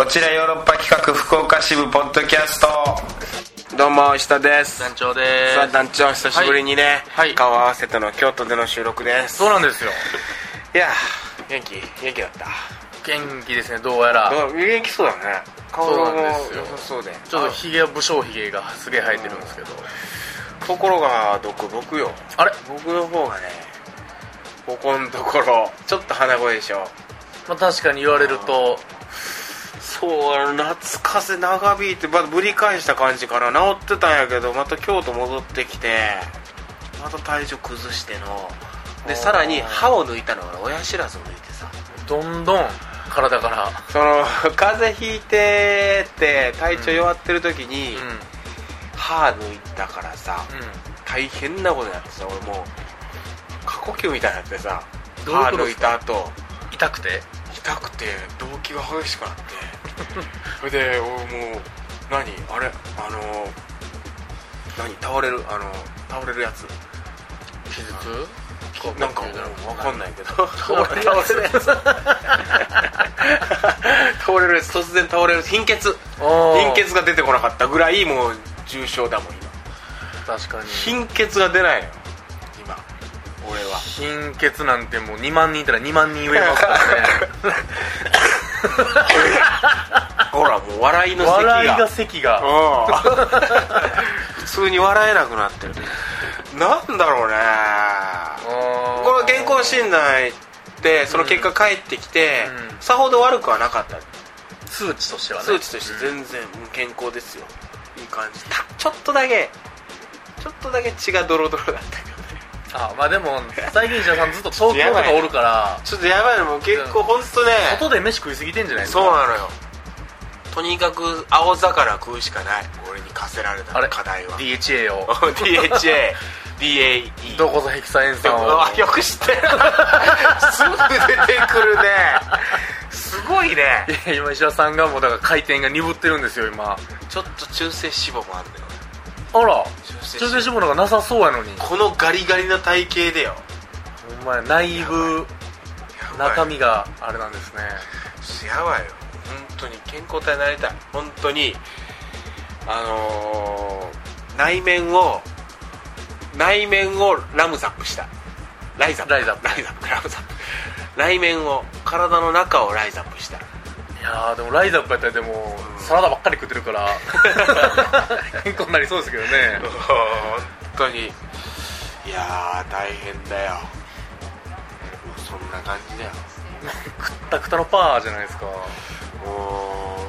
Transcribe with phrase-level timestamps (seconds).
[0.00, 3.76] こちらヨーロッパ企画福岡支部ポッドキャスト。
[3.76, 4.80] どうも石田です。
[4.80, 5.20] 団長で
[5.54, 7.34] さあ団長久しぶりにね、はい。
[7.34, 9.36] 顔合わせての京都での収録です。
[9.36, 9.90] そうなんですよ。
[10.74, 10.88] いや。
[11.50, 11.74] 元気？
[12.02, 12.46] 元気だった。
[13.04, 14.30] 元気ですねどうやら。
[14.30, 15.20] 元気そうだね。
[15.70, 16.64] 顔もそうなんですよ。
[16.64, 19.68] 良さそうでちょっとひげは武将ひげがすげえ生えてるんですけど。
[20.66, 22.10] ところがどこ僕よ。
[22.38, 22.52] あれ？
[22.66, 23.42] 僕の方がね
[24.64, 26.88] ここのところちょっと鼻声でしょ。
[27.46, 28.78] まあ確かに言われると
[29.78, 35.98] そう夏風邪長引いてまたぶり返した感じから治ってたんやけどまた京都戻ってきて
[37.02, 38.50] また体調崩しての。
[39.06, 41.70] でさらに歯を抜いたのが親知らずを抜いてさ。
[42.06, 42.66] どんどん
[43.08, 43.70] 体から。
[43.88, 48.20] その 風邪ひいてって体調弱ってる時に、うん。
[48.94, 54.82] 歯抜いたからさう大変なことになってさ俺もう過呼吸みたいになってさ
[55.24, 56.14] どういう歯抜いた後。
[56.14, 57.22] ん痛くて？
[57.64, 58.06] 痛くて
[58.38, 59.42] 動悸が激しくなって。
[60.60, 61.16] それで俺も
[61.58, 61.62] う
[62.10, 62.32] 何？
[62.50, 62.72] あれ？
[62.96, 63.48] あの
[64.78, 64.96] 何？
[65.00, 65.70] 倒れるあの
[66.08, 66.66] 倒れるやつ。
[67.64, 68.26] 手術
[68.98, 69.32] なんか分
[69.76, 70.46] かんないけど。
[70.46, 71.12] 倒れるや
[71.50, 71.60] つ。
[74.24, 74.70] 倒れるやつ。
[74.70, 75.94] 突然倒れる貧血。
[76.18, 78.36] 貧血が出てこなかったぐらいもう
[78.66, 79.40] 重症だもん今。
[80.26, 80.68] 確かに。
[80.70, 81.88] 貧血が出ないの
[84.00, 86.82] 貧血なんてもう2万人いたら2万人言えますからね。
[90.32, 91.52] ほらもう笑いの咳が。
[91.52, 92.40] 笑いが咳が。
[92.40, 92.86] うん。
[94.40, 95.74] 普通に笑えなくなってる。
[96.58, 97.36] なんだろうね。
[99.04, 102.76] これ健康診断行ってその結果返ってきて、うん。
[102.80, 103.98] さほど悪くはなかった。
[104.66, 105.46] 数値としてはね。
[105.46, 106.40] 数値として全然
[106.72, 107.44] 健康ですよ。
[107.98, 108.40] いい感じ。
[108.44, 109.50] たちょっとだけ。
[110.42, 112.09] ちょっとだけ血がドロドロだった
[112.72, 113.40] あまあでも
[113.72, 115.80] 最近者さんずっと東京とかおるから。
[115.84, 117.52] ちょっとやばいのもう結構本当ね。
[117.78, 119.02] 外で飯食いすぎてんじゃないですか？
[119.02, 119.48] そうなのよ。
[120.54, 122.64] とにかく青魚食うしかない。
[122.90, 123.88] 俺に課せられたあれ？
[123.88, 124.38] 課題は。
[124.38, 125.06] DHA を。
[125.14, 126.12] DHA
[126.60, 129.38] DAE どこぞヘキサエン酸うをわよく知ってる。
[130.52, 131.82] すぐ出てくるね。
[132.90, 133.86] すごいね。
[134.14, 136.76] 今石田さんがもうだから回転が鈍ってるんですよ今。
[137.08, 138.66] ちょっと中性脂肪もあるんだよ
[139.32, 139.64] あら。
[140.12, 141.52] 中中性脂肪の方がなさそうやのに。
[141.58, 143.34] このガリガリな体型でよ。
[144.18, 145.26] ほんまや内部
[146.18, 147.62] 中身があれなんですね。
[148.48, 148.86] やばいよ。
[149.26, 150.70] 本当に健康体になりたい。
[150.92, 151.54] 本当に
[152.66, 154.00] あのー
[154.36, 155.20] 内面を
[156.38, 158.06] 内面をラムザップした。
[158.78, 159.12] ライザップ。
[159.12, 159.46] ライザップ。
[159.46, 159.88] ライザップ。
[159.88, 160.34] ラムザップ。
[160.96, 163.38] 内面を体の中をライザップした
[164.00, 166.88] いやーでもライザップやったらでもサラダばっかり食ってるから
[168.42, 169.60] 健康になりそうですけどね。
[169.60, 169.98] 本
[170.76, 171.06] 当に。
[171.06, 173.58] いやー大変だよ。
[175.18, 176.10] そんな感じだよ。
[176.98, 178.46] くったくたのパーじゃないですか。
[179.24, 180.00] も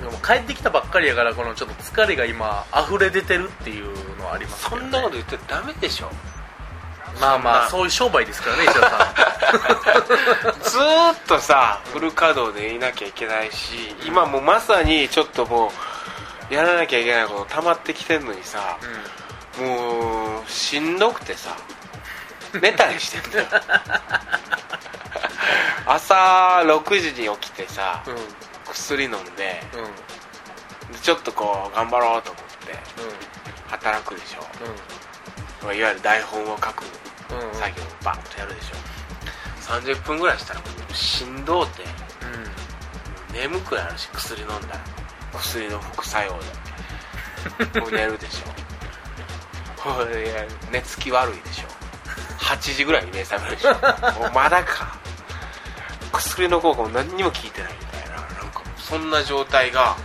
[0.00, 6.10] でも帰ってきたばっかりやからこのちょっと疲れが今溢れ出てるっていうのはありますね、うそんなこと言ってダメでしょ。
[7.20, 9.14] まあまあそういう商売ですからね石田さ
[9.52, 9.67] ずーっ
[11.28, 15.70] とさフル稼働でいなきゃいけないし今もうまさにちょっとも
[16.50, 18.78] うやらなきゃいけないこと溜まってきてんのにさ
[19.60, 21.54] ん、もうしんどくてさ
[22.54, 23.46] 寝たりしてんだよ。
[25.86, 28.20] 朝6時に起きてさうんうん
[28.70, 29.80] 薬飲んでうん。
[29.80, 29.90] うん
[30.92, 32.74] でちょっとこう頑張ろうと思って
[33.66, 34.40] 働くでしょ。
[35.62, 36.84] まあいわゆる台本を書く
[37.30, 37.48] うん。
[37.48, 38.87] うん作業をバッとやるでしょ
[39.68, 42.08] 30分ぐらいしたらもうしんどうて。
[43.32, 44.80] 眠くなるし薬飲んだら。
[45.38, 46.32] 薬の副作用
[47.72, 47.80] で。
[47.80, 49.80] もう寝るでしょ。
[49.80, 51.68] ほいで寝つき悪いでしょ。
[52.38, 53.74] 8時ぐらいに目覚めるでしょ。
[54.18, 54.96] もうまだか。
[56.12, 58.16] 薬の効果も何にも効いてないみたいな。
[58.16, 59.96] なんかそんな状態が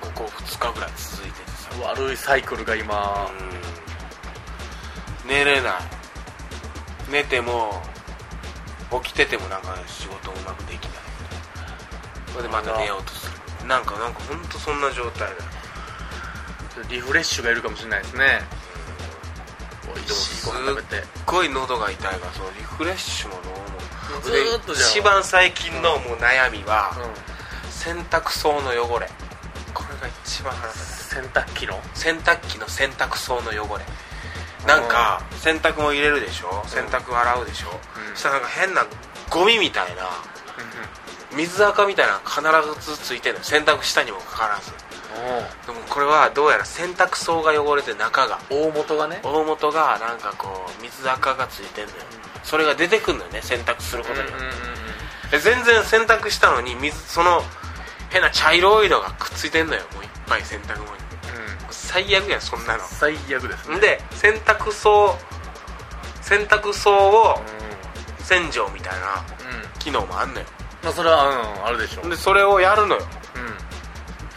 [0.00, 1.68] ここ2日ぐらい続いててさ。
[1.72, 3.30] うん悪いサイクルが今。
[5.24, 5.28] うん。
[5.28, 5.74] 寝れない。
[7.08, 7.82] 寝ても
[9.02, 10.92] 起きててもなんか仕事うまくできない。
[12.32, 13.66] それでまた寝ようとする。
[13.66, 15.34] なんかなんか本当そんな状態だよ。
[16.88, 18.42] リフレッシュがいるかもしれないですね。
[19.94, 20.96] 美味しいご飯食べて。
[20.96, 27.70] すっごい喉が痛いからそのリフレッシュもどうもずーっとじゃあで一番最近のもう悩みは、うん。
[27.70, 29.08] 洗濯槽の汚れ。
[29.72, 31.80] これが一番腹立洗濯機の？
[31.94, 33.84] つ洗濯機の洗濯槽の汚れ
[34.66, 36.62] なんか洗濯も入れるでしょ？
[36.66, 38.14] 洗濯洗うでしょ、うん。
[38.14, 38.86] そしたらなんか変な
[39.30, 40.10] ゴミみたいな
[41.36, 42.42] 水垢みたいな必
[42.80, 43.44] ずついてるのよ。
[43.44, 44.72] 洗濯したにもかかわらず。
[45.66, 49.20] でもこれはどうやら洗濯槽が汚れて中が大元がね。
[49.22, 51.96] 大元がなんかこう水垢がついてんのよ、
[52.42, 57.40] それが出てくんのよね洗濯することによって、で全然洗濯したのに水その
[58.10, 59.80] 変な茶色いのがくっついてんのよ。
[59.94, 61.02] もういっぱい洗濯物に
[61.86, 62.84] 最悪やんそんなの。
[62.84, 63.80] 最悪ですね。
[63.80, 65.16] で洗濯槽
[66.20, 67.40] 洗濯槽を
[68.18, 69.24] 洗浄みたいな
[69.78, 70.46] 機能もあんのよ
[70.82, 72.10] まあそれはうんあるでしょう。
[72.10, 73.02] でそれをやるのよ。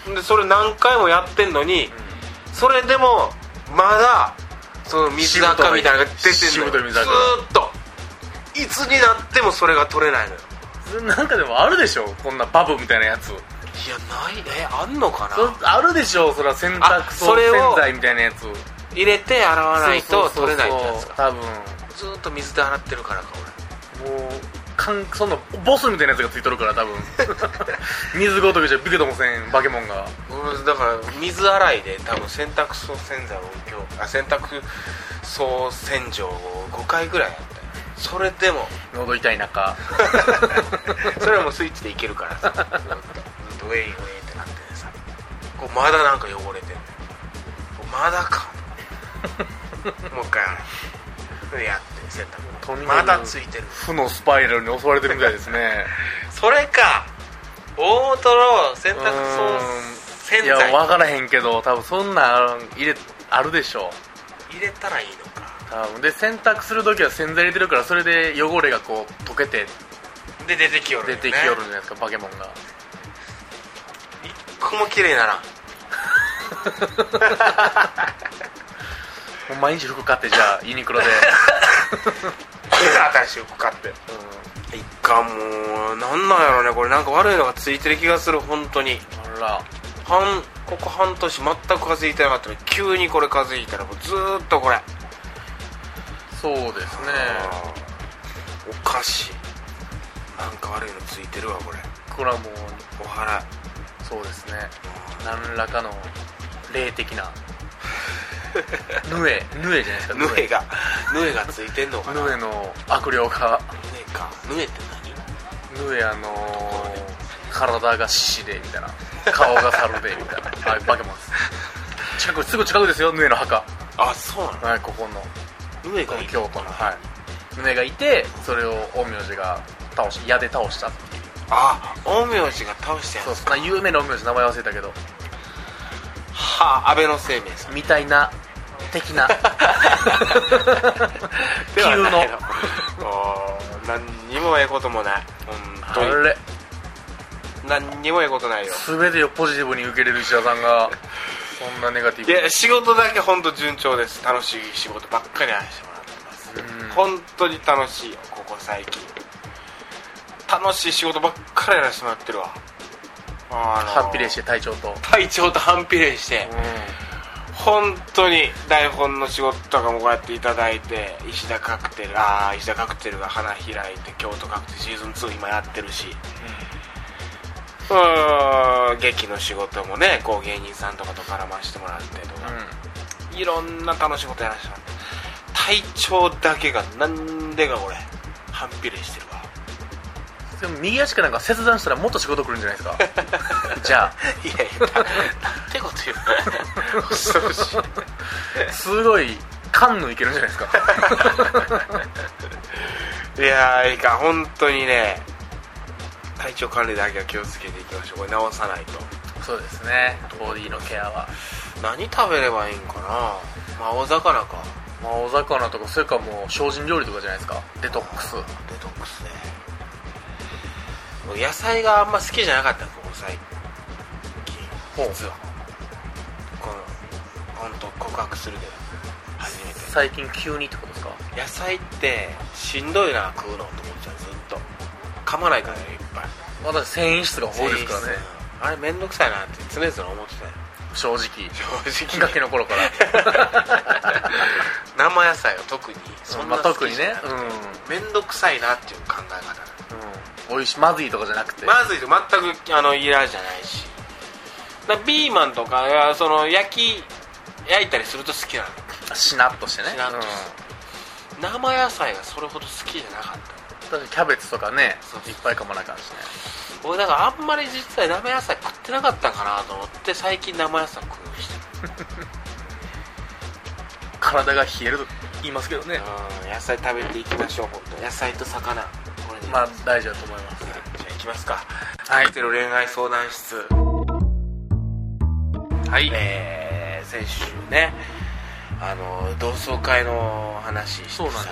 [0.07, 0.15] うん。
[0.15, 1.89] でそれ何回もやってんのに
[2.53, 3.31] それでも
[3.75, 4.33] まだ
[4.85, 6.91] その水垢みたいなのが出てんのよ。
[6.91, 7.69] ずーっと。
[8.55, 10.39] いつになってもそれが取れないのよ。
[10.99, 13.31] うんなんかでもあるでしょこんなバブみたいなやつ
[13.85, 15.35] いやないえあんのかな？
[15.35, 18.45] そあるでしょそれは洗あ濯槽洗剤みたいなやつ。
[18.93, 21.13] 入れて洗わないと取れないってやつか。
[21.15, 21.41] 多分。
[21.95, 24.31] ずーっと水で洗ってるからかもう
[24.77, 26.95] かんそんなボスみたいなやつがついとるから多分。
[28.15, 30.05] 水ごときじゃビケともせんバケモンが。
[30.29, 34.61] 俺俺だから水洗いで多分洗濯槽洗剤を今日あ洗濯
[35.23, 37.63] 槽洗浄を5回ぐらいやったよ。
[37.97, 38.67] それでも。
[38.93, 39.75] 喉痛い中。
[41.19, 42.51] それはもうスイッチでいけるからさ。
[42.51, 42.65] ず
[43.59, 44.91] っとずっとウェイウェイってなっててさ
[45.57, 46.75] こうまだなんか汚れてんの。
[46.75, 46.81] よ
[47.77, 48.47] こうまだか。
[50.15, 50.57] もう一回洗
[51.53, 52.49] うでやって洗濯
[52.85, 55.85] まだついてる負のスパイラルに襲われてるみたいですね。
[56.31, 57.05] それか
[57.75, 59.59] 大元の洗濯槽
[60.27, 62.95] 洗いや剤分からへんけど多分そんなん入れ
[63.31, 63.91] あるでしょ
[64.51, 65.51] 入れたらいいのか。
[65.71, 66.01] 多分。
[66.01, 69.65] で洗濯する時は洗剤入れてるからそれで汚れがこう溶けて
[70.47, 71.21] で出てきよるよね。
[71.21, 72.49] 出てきよるじゃないですかバケモンが
[74.69, 75.41] 一個も綺麗なら
[79.59, 81.07] 毎日 服買ってじゃあユニクロで、
[83.13, 83.91] 新しい服買って。
[84.71, 86.89] 一回もうなんなんやろねこれ。
[86.89, 89.01] なんか悪いのがついてる気がする本当に。
[89.35, 89.61] あら。
[90.05, 94.79] 半ここ半年全く風邪ひいてなかったのに急にこれ風邪ひいたらもうずーっとこれ。
[96.39, 97.13] そうですね。
[98.69, 99.33] おかしい。
[100.39, 101.79] なんか悪いのついてるわこれ。
[102.15, 102.53] これはもう。
[103.03, 103.43] お腹
[104.09, 104.53] そうですね。
[105.23, 105.91] 何らかの
[106.73, 107.31] 霊的な。
[109.15, 110.63] ヌエヌエじゃないですか ヌエが。
[111.13, 111.33] ヌエ。
[111.33, 112.23] がついてんのかな？
[112.25, 113.59] ヌエの悪霊が
[113.93, 114.29] ヌエか。
[114.49, 114.81] ヌエって
[115.87, 118.89] ヌエあのー、体が獅子でみたいな。
[119.31, 120.49] 顔が猿でみたいな。
[120.71, 121.31] ああいうバケモンです。
[122.17, 123.63] 近くすぐ近くですよヌエの墓。
[123.97, 124.67] 何あそうなの？
[124.69, 125.07] はいここ
[125.83, 125.91] の。
[125.93, 126.91] ヌエが京都のは
[127.55, 127.61] い。
[127.61, 129.59] ヌエがいてそれを陰陽師が
[129.95, 130.91] 倒し矢で倒したっ
[131.49, 134.93] あ陰陽師が倒したやつそうそんな有名な陰陽師名前忘れたけど。
[136.33, 137.75] はあ安倍の生命さん。
[137.75, 138.31] みたいな
[138.91, 139.27] 的な。
[141.75, 142.09] 急の。
[143.87, 145.13] 何にもええこともない。
[145.15, 145.55] あ本
[145.95, 146.23] 当に。
[146.25, 146.37] れ。
[147.67, 148.73] 何にもええことないよ。
[148.87, 150.89] 全てをポジティブに受け入れる石田さんが
[151.57, 154.23] そんなネガティブいや仕事だけ本当順調です。
[154.23, 156.51] 楽しい仕事ばっかりやらせてもらってます。
[156.55, 156.89] うん。
[156.89, 159.01] 本当に楽しいよここ最近
[160.51, 162.53] 楽しい仕事ばっかりやらせてもらってるわ。
[163.51, 164.93] あのハッピレして隊長と。
[165.01, 166.47] 隊長と反比例して
[167.53, 176.07] 本当に台本の仕事とかもこうやっていただいて石田カクテルああ石田カクテルが花開いて京都カクテルシーズン2今やってるし
[177.89, 182.49] うーん劇の仕事もねこう芸人さんとかと絡ましてもらってとか、
[183.35, 184.91] いろんな楽しいことやらせてもらって
[185.53, 187.97] 体調だけがなんでかこれ
[188.51, 189.28] 反比例してるわ
[190.61, 192.97] でも右足かなんか切断したらもっと仕事来るんじゃないですか
[193.83, 194.13] じゃ
[194.43, 196.17] いやいやななんてこと言う。
[196.95, 197.77] の 恐ろし
[198.71, 199.37] すごい
[199.71, 200.67] カンヌいけるんじゃないですか。
[203.39, 205.21] いやーいいか本当にね。
[206.37, 208.19] 体調管理だけは気をつけていきましょう。
[208.19, 208.93] これ直さないと。
[209.45, 210.19] そうですね。
[210.39, 211.27] ボディのケアは。
[211.81, 213.01] 何食べればいいんかな。
[213.79, 214.57] まあ青魚か。
[215.01, 217.61] まあお魚とかそれかもう精進料理とかじゃないですか。
[217.81, 218.35] デトックス。
[218.35, 218.41] デ
[218.79, 219.29] トックスね。
[219.31, 219.38] 僕
[221.35, 223.31] 野菜があんま好きじゃなかったここ最
[224.95, 225.09] 近。
[225.13, 225.33] 実は。
[226.61, 226.73] この
[227.55, 228.71] 本当告白するけど
[229.37, 229.79] 初めて。
[229.79, 231.09] 最近急にってことですか？
[231.37, 234.59] 野菜ってしんどいな食うのと思っちゃうずっと。
[235.25, 236.25] 噛まないからねいっぱい。
[236.65, 238.17] 私繊維質が多いですからね。
[238.61, 240.51] あれめんどくさいなって常々思ってたよ。
[240.93, 241.19] 正直。
[241.23, 242.19] 正直。
[242.19, 242.81] ガキの頃から。
[244.97, 247.95] 生野菜は特にそんなまあ特にね好きじゃなくて。
[247.95, 249.95] うめんどくさいなっていう考え方。
[249.95, 250.13] ん、うん、
[250.49, 251.65] 美味しいまずいとかじゃなくて。
[251.65, 253.85] まずいと全くあの嫌じゃないし。
[254.87, 257.03] だからピーマンとかその焼き
[257.69, 259.15] 焼いたりすると好きなの。
[259.15, 259.89] しなっとしてね。
[259.89, 261.39] しなっとして。
[261.41, 263.97] 生野菜がそれほど好きじゃなかった。
[263.97, 266.17] うん、確かにキャベツとかねいっぱいかまなあかんしね。
[266.83, 271.53] 俺だからあんまり実は生野菜食ってなかったんかなと思って最近生野菜食うようにして
[271.87, 272.27] る
[274.19, 275.05] 体が冷えると
[275.41, 276.01] 言いますけどね。
[276.43, 278.85] うん野菜食べていきましょう本当野菜と魚
[279.51, 280.65] まあ大事だと思います。
[280.65, 281.65] じゃあきますか。
[282.07, 282.25] はい。
[282.25, 283.55] カクテル恋愛相談室。
[285.89, 286.09] はい。
[286.13, 287.93] えー、先週ね
[288.79, 291.49] あの同窓会の話してそうなんさ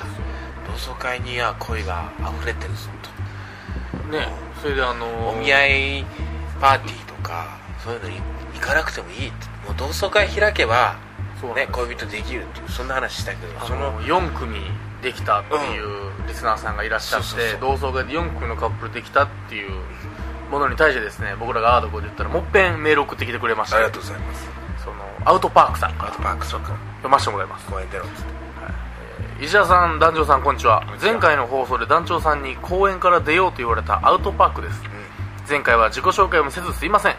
[0.66, 2.90] 同窓会には恋が溢れてるぞ
[4.12, 4.28] ね。
[4.62, 6.06] それであのとお見合い
[6.62, 8.16] パーティーとかそういうのに
[8.54, 9.58] 行かなくてもいいって。
[9.68, 10.98] もう同窓会開けば、
[11.56, 14.62] ね、恋人できるっていうそんな話したけどその4組
[15.08, 19.72] できたっていうリスナーさんがいらっしゃって、同窓会で4組のカップルできたっていう
[20.52, 24.50] ものに対してですね僕らがアードコで言ったらもっぺんメール送ってきてくれましてありがとうございます。
[24.84, 26.76] そのアウトパークさんからアートパークそっか。
[26.98, 27.66] 読ませてもらいます。
[27.68, 28.24] 公園出ろっつっ
[29.40, 30.84] て石田さん団長さんこんにちは。
[31.02, 34.82] 前回の放送で団長さんに公園から出ようと言われたアウトパークです。
[35.48, 37.16] 前回は自己紹介もせずすいません。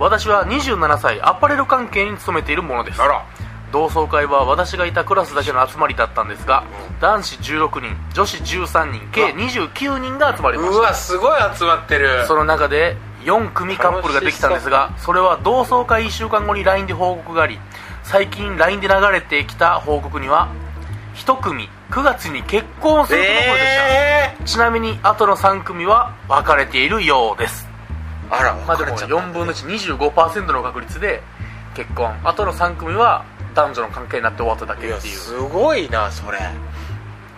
[0.00, 3.00] 私は27歳アパレル関係に勤めているものです。
[3.00, 3.24] あら
[3.72, 7.00] 同窓会は私がいたクラスだけの集まりだったんですが、うん。
[7.00, 10.78] 男子16人女子13人計29人が集まりました。
[10.78, 12.24] うわすごい集まってる。
[12.26, 17.58] その中で4組カップルができたんですがそれは同窓会1週間後に LINE で報告があり
[18.02, 20.52] 最近 LINE で流れてきた報告には
[21.16, 27.68] 1組9月に結婚するとのことでした、えちなみに後の3組は別れているようです。
[28.30, 31.20] ー、あらまあでも別れちゃった4分の125%の確率で
[31.74, 32.16] 結婚。
[32.24, 33.24] あとの3組は
[33.54, 35.00] 男女の関係になって終わっただけっていう。
[35.00, 36.38] すごいなそれ。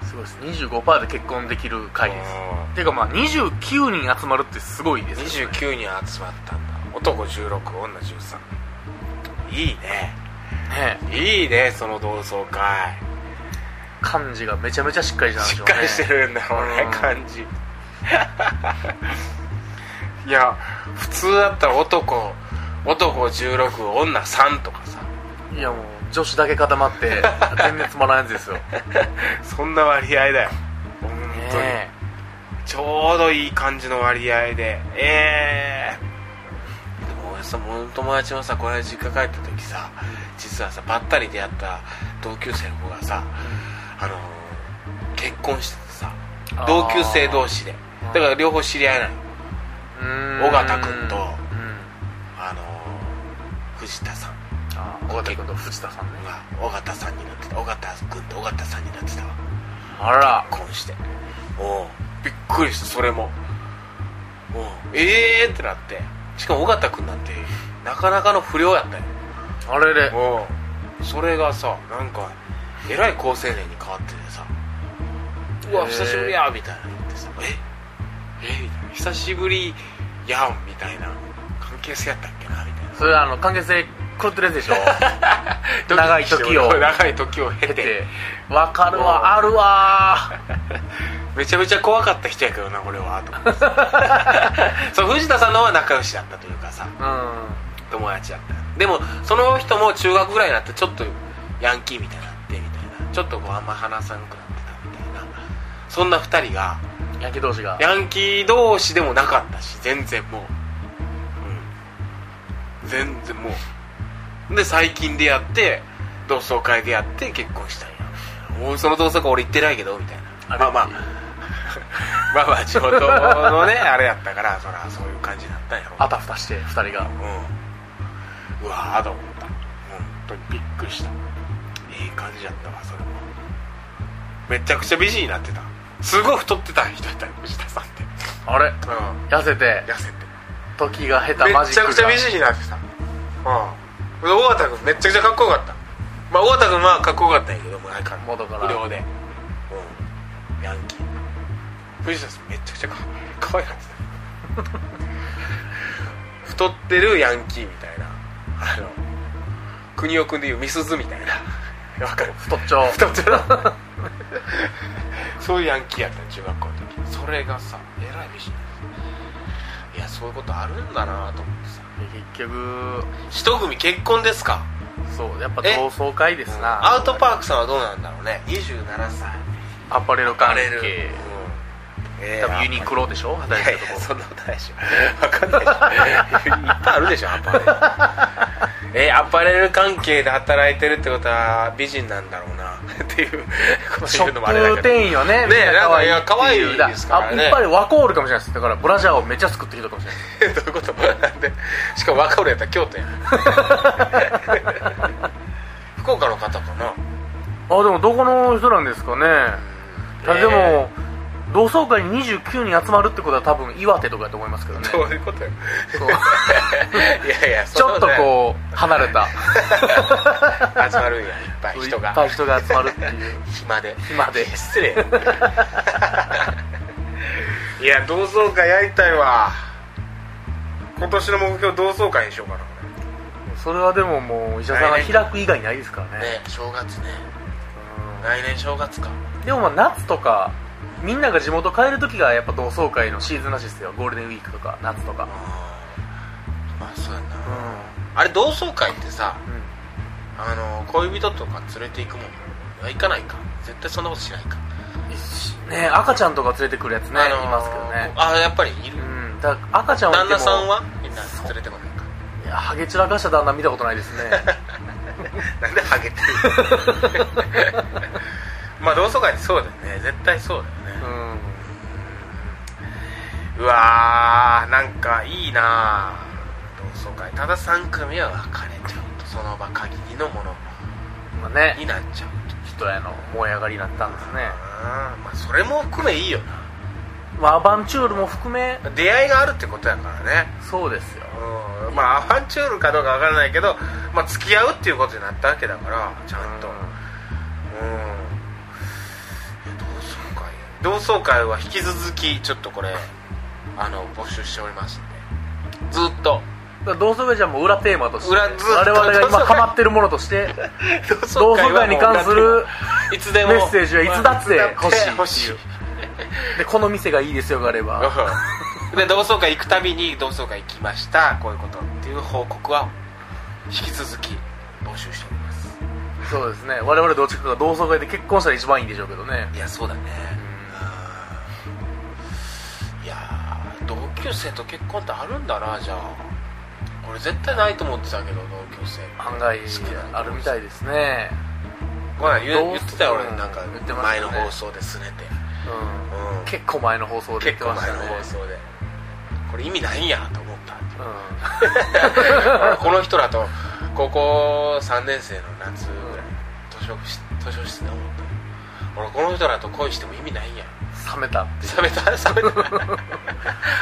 [0.05, 0.65] すごいです。
[0.67, 2.31] 25%で結婚できる回です。
[2.69, 2.75] うん。
[2.75, 5.55] ていうかまあ29人集まるってすごいですよね。
[5.55, 6.73] 29人集まったんだ。
[6.95, 8.37] 男16女13
[9.51, 10.15] いいね。
[10.71, 10.99] ね。
[11.13, 12.99] いいねその同窓会。
[14.01, 16.91] 漢字がめちゃめちゃしっかりしたんでしっしょうねかりしてるんだろうねうん。
[16.91, 17.41] 感じ。
[20.27, 20.57] いや
[20.95, 22.33] 普通だったら男
[22.85, 24.99] 男16女3とかさ。
[25.57, 27.23] いやもう女子だけ固まって
[27.57, 28.59] 全然つまらないやつですよ。
[29.43, 30.51] そんな割合だよ。
[31.01, 31.11] 本
[31.51, 31.89] 当に、ね
[32.65, 34.81] ちょうどいい感じの割合で。
[34.95, 35.99] ええ。
[37.09, 39.91] でも俺さもう友達もさこの間実家帰った時さ
[40.39, 41.81] 実はさばったり出会った
[42.23, 43.25] 同級生の子がさ
[43.99, 44.17] あのー
[45.17, 46.11] 結婚しててさ
[46.67, 47.75] 同級生同士で。
[48.15, 49.15] だから両方知り合いなの
[50.01, 50.49] うーん。
[50.49, 51.23] 尾形君とうん。
[52.39, 54.31] あのー藤田さん
[54.83, 59.31] あ尾形君と藤田さんねが尾形さんになってた尾形君と尾形さんになってたわ。
[60.01, 60.47] あら。
[60.51, 60.95] 結婚して。
[61.61, 61.87] おう。
[62.25, 63.31] びっくりしたそれも。
[64.55, 64.65] おう。
[64.93, 66.01] ええー、ってなって。
[66.37, 67.33] しかも尾形君なんて
[67.85, 69.03] なかなかの不良やったよ。
[69.71, 70.11] あれれ。
[70.13, 70.47] お
[71.01, 71.05] う。
[71.05, 72.33] それがさなんか
[72.91, 74.45] えらい好青年に変わっててさ。
[75.71, 77.31] うわ久しぶりやみたいな言ってさ。
[77.41, 77.45] え？
[78.43, 78.63] え？
[78.63, 78.89] みたいな。
[78.95, 79.75] 久しぶり
[80.27, 81.07] やんみたいな。
[81.61, 82.95] 関係性やったっけなみたいな。
[82.95, 83.87] それあの関係性
[84.21, 84.75] 狂ってるやつでしょ
[85.95, 88.05] 長い時を長い時を経て
[88.49, 90.17] わかるわあるわ
[91.37, 93.55] めちゃめちゃ怖かった人やけどな俺はと思っ
[94.91, 101.05] てそう藤田さんの方は仲良しだったというかさうん友達やったでもその人も中学ぐらいになってちょっと
[101.61, 102.65] ヤンキーみたいになってみた
[103.05, 105.27] いなちょっとこうあんま話さなくなってたみたいな
[105.89, 106.79] そんな二人が
[107.21, 110.43] ヤンキー同士がヤンキー同士でもなかったし全然もう
[112.85, 113.53] うん全然もう
[114.51, 115.83] で最近出会って
[116.29, 117.97] 同窓会でやって結婚したんや。
[118.59, 120.17] もうその同窓会俺行ってないけどみたい
[120.49, 120.59] な。
[120.59, 120.89] まあまあ。
[122.35, 127.07] まあまあ地元のね あれやったからそらそういう感じになったんやろあたふたして2人が。
[128.63, 128.67] うん。
[128.67, 129.47] うわーと思った。
[129.47, 129.53] 本
[130.29, 131.11] 当にびっくりした。
[131.11, 133.05] いい感じやったわそれも。
[134.49, 135.61] めちゃくちゃ美人になってた。
[136.01, 138.05] すごい太ってた人やったよ藤田さんって。
[138.47, 138.67] あれ？
[138.67, 138.75] うん。
[139.29, 139.85] 痩せて。
[139.87, 140.13] 痩せて。
[140.77, 141.95] 時が経ためマジックが。
[141.95, 142.77] ちゃくちゃ美人になってた。
[142.77, 142.79] う
[143.79, 143.82] ん
[144.31, 145.75] 尾形君めっちゃくちゃかっこよかった。
[146.31, 148.69] まあ尾形君はかっこよかったんやけど前から元から。
[148.69, 149.03] 不良で。
[150.59, 150.65] うん。
[150.65, 150.99] ヤンキー。
[152.05, 152.97] 藤田さんめちゃくちゃか
[153.41, 153.83] かわいかった。
[156.47, 158.07] 太ってるヤンキーみたいな。
[158.61, 158.89] あの
[159.97, 161.21] 国尾君でいうみすずみたい
[161.99, 162.07] な。
[162.07, 162.33] わかる。
[162.39, 162.87] 太っちょ。
[162.93, 163.39] 太ってる
[165.41, 167.17] そういうヤンキーやったの中学校の時。
[167.17, 170.01] それがさえらい美人い。
[170.01, 171.62] やそういうことあるんだなと思って。
[171.62, 171.62] さ
[172.35, 174.63] 結局一組結婚ですか？
[175.17, 175.77] そうやっぱえ？
[175.77, 176.81] 同窓会ですな。
[176.93, 178.41] アウトパークさんはどうなんだろうね。
[178.47, 179.29] 27歳。
[179.91, 181.11] アパレル関係
[182.25, 183.33] え多分ユニクロでしょ？
[183.33, 184.01] い働いてるとこ。
[184.01, 184.75] そんなことないでしょ。
[185.29, 185.73] 分かんないでしょ。
[185.73, 187.65] いっぱいあるでしょアパレル。
[188.95, 192.63] えアパレル関係で働いてるってことは美人なんだろうな。
[193.03, 193.43] っていう
[193.95, 197.49] ことショップ店員はねねなんかいや可愛いですからね。
[197.49, 198.55] っぱいワコールかもしれないです。
[198.55, 200.07] だからブラジャーをめっちゃ作ってきたかもし
[200.41, 200.55] れない。
[200.57, 200.93] どういうこと？
[200.93, 201.53] なんで
[201.97, 203.05] しかも若俺やったら京都や
[205.99, 206.87] 福岡の方かな。
[206.87, 209.27] あでもどこの人なんですかね。
[210.29, 210.91] あでも
[211.53, 214.89] 同窓会に29人集まるってことは多分岩手とかだと思いますけどね。
[214.91, 215.51] どういうことよ。
[217.25, 219.21] いやいや ちょっとこう離れた。
[219.21, 219.27] う
[220.91, 221.29] 集まるんや。
[221.29, 223.13] いっぱい人いっがぱい人が集まるっていう。
[223.53, 223.95] 暇で。
[224.09, 224.47] 暇で。
[224.57, 224.93] 失礼。
[227.81, 229.51] いや同窓会やりたいわ。
[230.99, 232.67] 今年の目標同窓会にしようかなこ
[233.63, 236.25] それはでももう医者さんが開く以外ないですからね。
[236.25, 237.11] れね正月ね。
[238.23, 238.29] うん。
[238.29, 239.11] 来年正月か。
[239.45, 240.51] でもまあ夏とか
[241.03, 243.93] みんなが地元帰る時がやっぱ同窓会のシーズンらしいですよ。
[243.97, 245.27] ゴールデンウィークとか夏とか。
[246.79, 247.29] まあそうやな、う
[248.15, 249.37] あれ同窓会ってさん、
[250.41, 252.27] あの恋人とか連れて行くもん。
[252.89, 253.37] 行かないか。
[253.65, 254.57] 絶対そんなことしないか。
[255.67, 258.13] うん、ね赤ちゃんとか連れてくるやつね、あのーいますけどね。
[258.17, 259.41] あやっぱりいる、うん。
[259.41, 260.83] だから赤ちゃんはいても旦那さんは？
[261.03, 262.05] みんな連れてこないか。
[262.45, 264.31] いやハゲ散らかした旦那見たことないですね。
[265.61, 266.27] なんでハゲてる
[268.83, 270.01] まあ同窓会ってそうだよね。
[270.03, 271.03] 絶対そうだよね。
[273.59, 273.65] うん。
[273.65, 276.13] うわーなんかいいな
[277.05, 277.31] 同窓会。
[277.33, 280.53] ただ3組は別れちゃうとその場限りのもの。
[281.41, 281.77] まあね。
[281.79, 282.29] になっちゃう
[282.67, 284.33] 人への燃え上がりになったんですね。
[284.33, 285.23] うん。
[285.23, 286.41] まあそれも含めいいよ
[287.41, 288.81] まあアバンチュールも含め。
[288.83, 290.49] な出会いがあるってことやからね。
[290.61, 291.23] そうですよ。
[291.89, 291.95] うん。
[291.95, 293.77] まあアバンチュールかどうかわからないけど、
[294.13, 296.69] まあ、付き合うっていうことになったわけだからちゃんと。
[296.69, 296.71] う
[298.09, 298.12] ん
[300.83, 302.95] 同窓会は引き続きちょっとこれ
[303.77, 305.09] あの募集しておりますんで。
[305.93, 306.41] ずっと。
[306.99, 310.49] 同窓会じゃもう裏テーマとして裏ずっと我々が今ハマってるものとして
[311.35, 312.67] 同窓会に関する
[313.13, 313.53] いつでも。
[313.53, 314.57] メッセージはいつだって
[315.15, 318.01] 欲しいでこの店がいいですよがあれば
[318.93, 321.39] うんで同窓会行くたびに同窓会行きました。
[321.41, 322.89] こういうことっていう報告は
[323.67, 324.37] 引き続き
[324.85, 325.79] 募集しております。
[326.31, 326.81] そうですね。
[326.83, 329.49] 我々どっちかが同窓会で結婚したら一番いいんでしょうけどね。
[329.55, 330.01] いやそうだね
[333.97, 336.33] 同級生と結婚ってあるんだなじゃあ。
[337.09, 339.03] 俺絶対ないと思ってたけど同級生。
[339.19, 339.59] 案外
[340.13, 341.31] あるみたいですね。
[342.19, 343.37] これ言同言ってたよ俺うん。
[343.37, 343.61] なんか
[344.03, 345.25] 前の放送ですねて。
[345.67, 346.39] うん。
[346.39, 346.45] うん。
[346.45, 348.09] 結構前の放送で言っ結構前てましたね。
[348.09, 348.59] の放送で。
[349.51, 350.79] これ意味ないんやと思ったう。
[352.69, 353.47] 俺この人らと
[353.95, 356.27] 高校3年生の夏ぐらい
[356.71, 358.23] 図書室図書室で思った。
[359.01, 360.67] 俺この人らと恋しても意味ないんやん
[361.15, 361.47] 冷めた。
[361.77, 362.11] 冷めた？
[362.11, 362.63] 冷めた。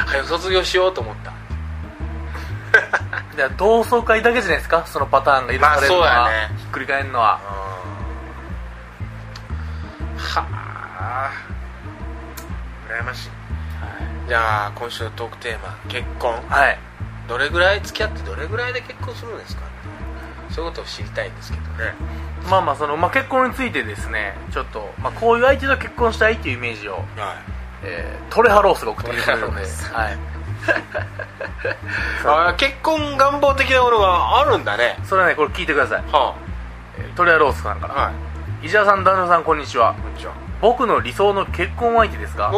[0.07, 1.31] 早く卒業しようと思った。
[3.35, 4.85] で同窓会だけじゃないですか？
[4.85, 6.55] そのパターンが許されるのは、まあそうやね。
[6.57, 7.39] ひっくり返るのは。
[10.17, 10.47] は
[10.99, 11.31] あ。
[12.89, 13.29] 羨ましい、
[14.27, 16.33] じゃあ今週のトークテーマ結婚。
[16.49, 16.79] はい。
[17.27, 17.81] どれぐらい？
[17.81, 19.63] 付き合ってどれぐらいで結婚するんですか
[20.49, 21.93] そういうことを知りたいんですけどね
[22.49, 27.05] まあまあその、まあ、結婚についてですねちょっと、まあ、こういう相手と結婚したいっていうイメージを、はい。
[27.83, 30.17] えートレハロースが送ってきてくれるのではい。
[32.25, 34.97] あ結婚願望的なものがあるんだね。
[35.03, 36.35] それはねこれ聞いてください、は
[36.97, 38.67] えートレハロースさんから、あはい。
[38.67, 39.95] 石田さん旦那さんこんにちは。
[39.95, 40.33] こんにちは。
[40.61, 42.53] 僕の理想の結婚相手ですが